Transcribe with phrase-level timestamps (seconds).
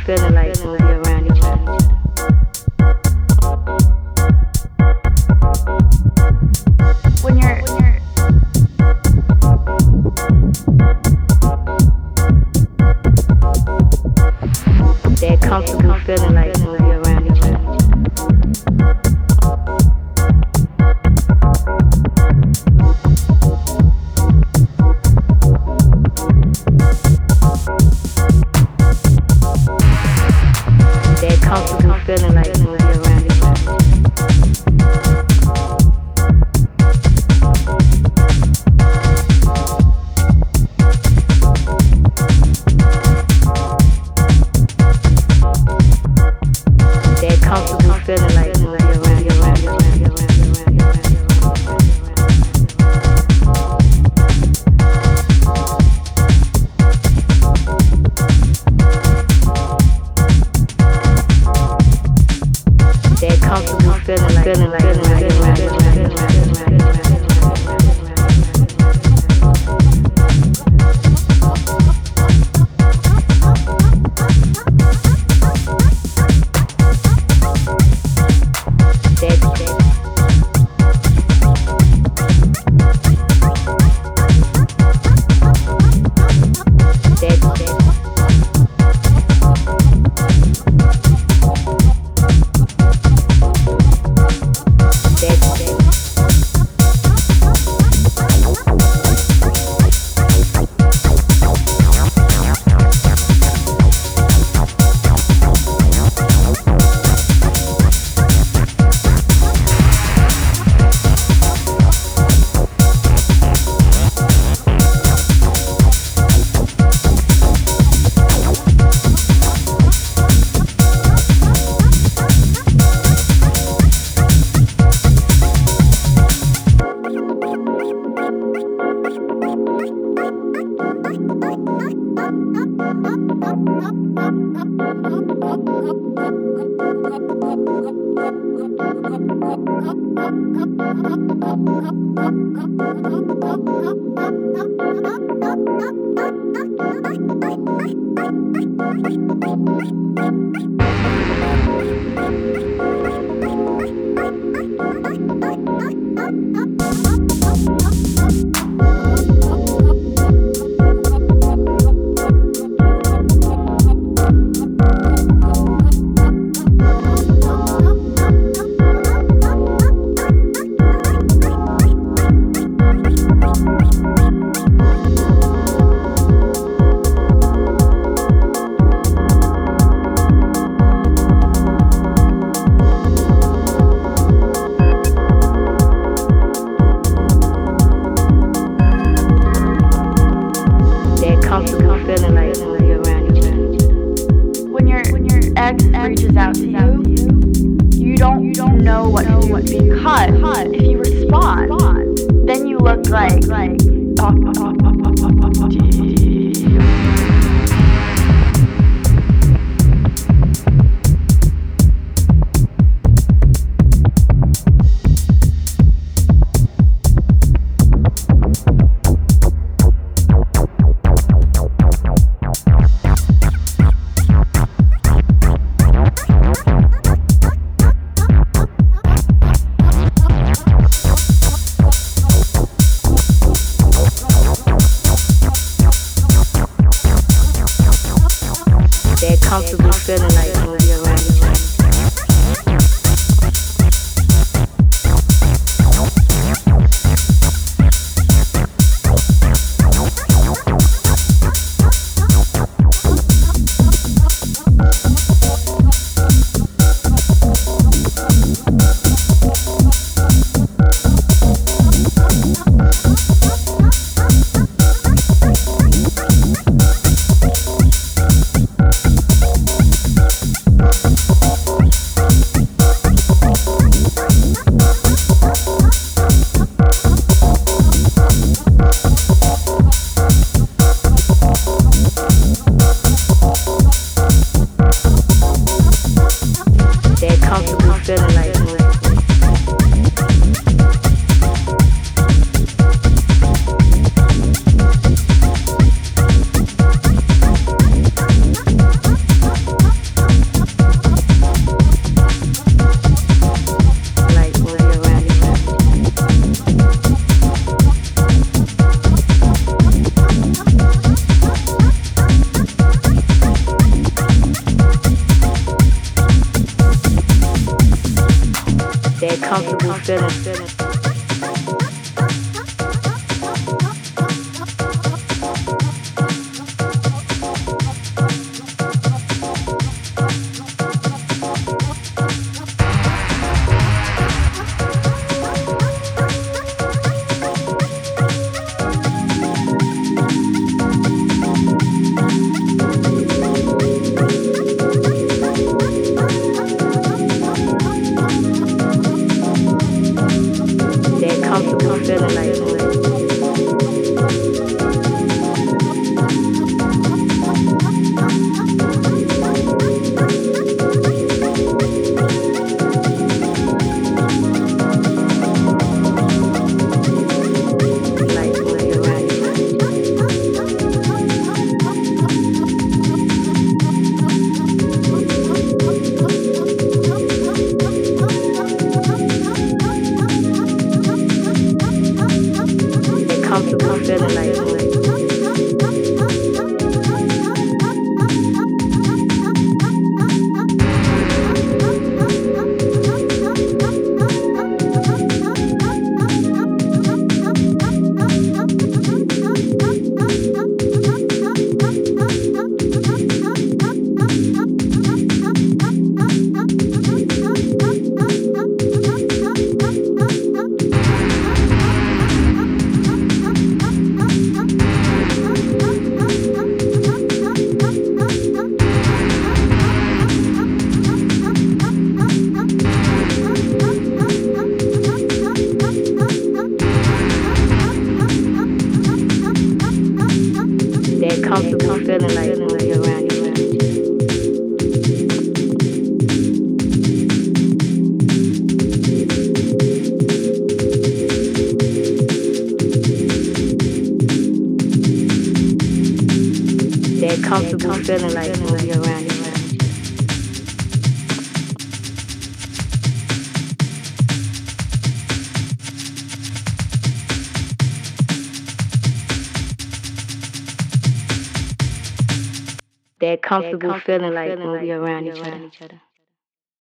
[0.00, 1.72] feeling like when we around each other.
[7.22, 7.98] When you're, when you're
[15.16, 16.97] that comfortable feeling like when we
[32.08, 32.58] feeling like
[47.42, 48.57] comfortable feeling like
[63.68, 65.57] That comfortable feeling like feeling like when we
[128.18, 128.58] that
[198.88, 199.26] know what
[199.66, 202.18] to do because if you respond,
[202.48, 203.76] then you look like like.
[204.18, 204.77] That
[447.88, 449.38] That comfortable feeling like moving around you.
[463.20, 466.00] That comfortable feeling like moving around each other.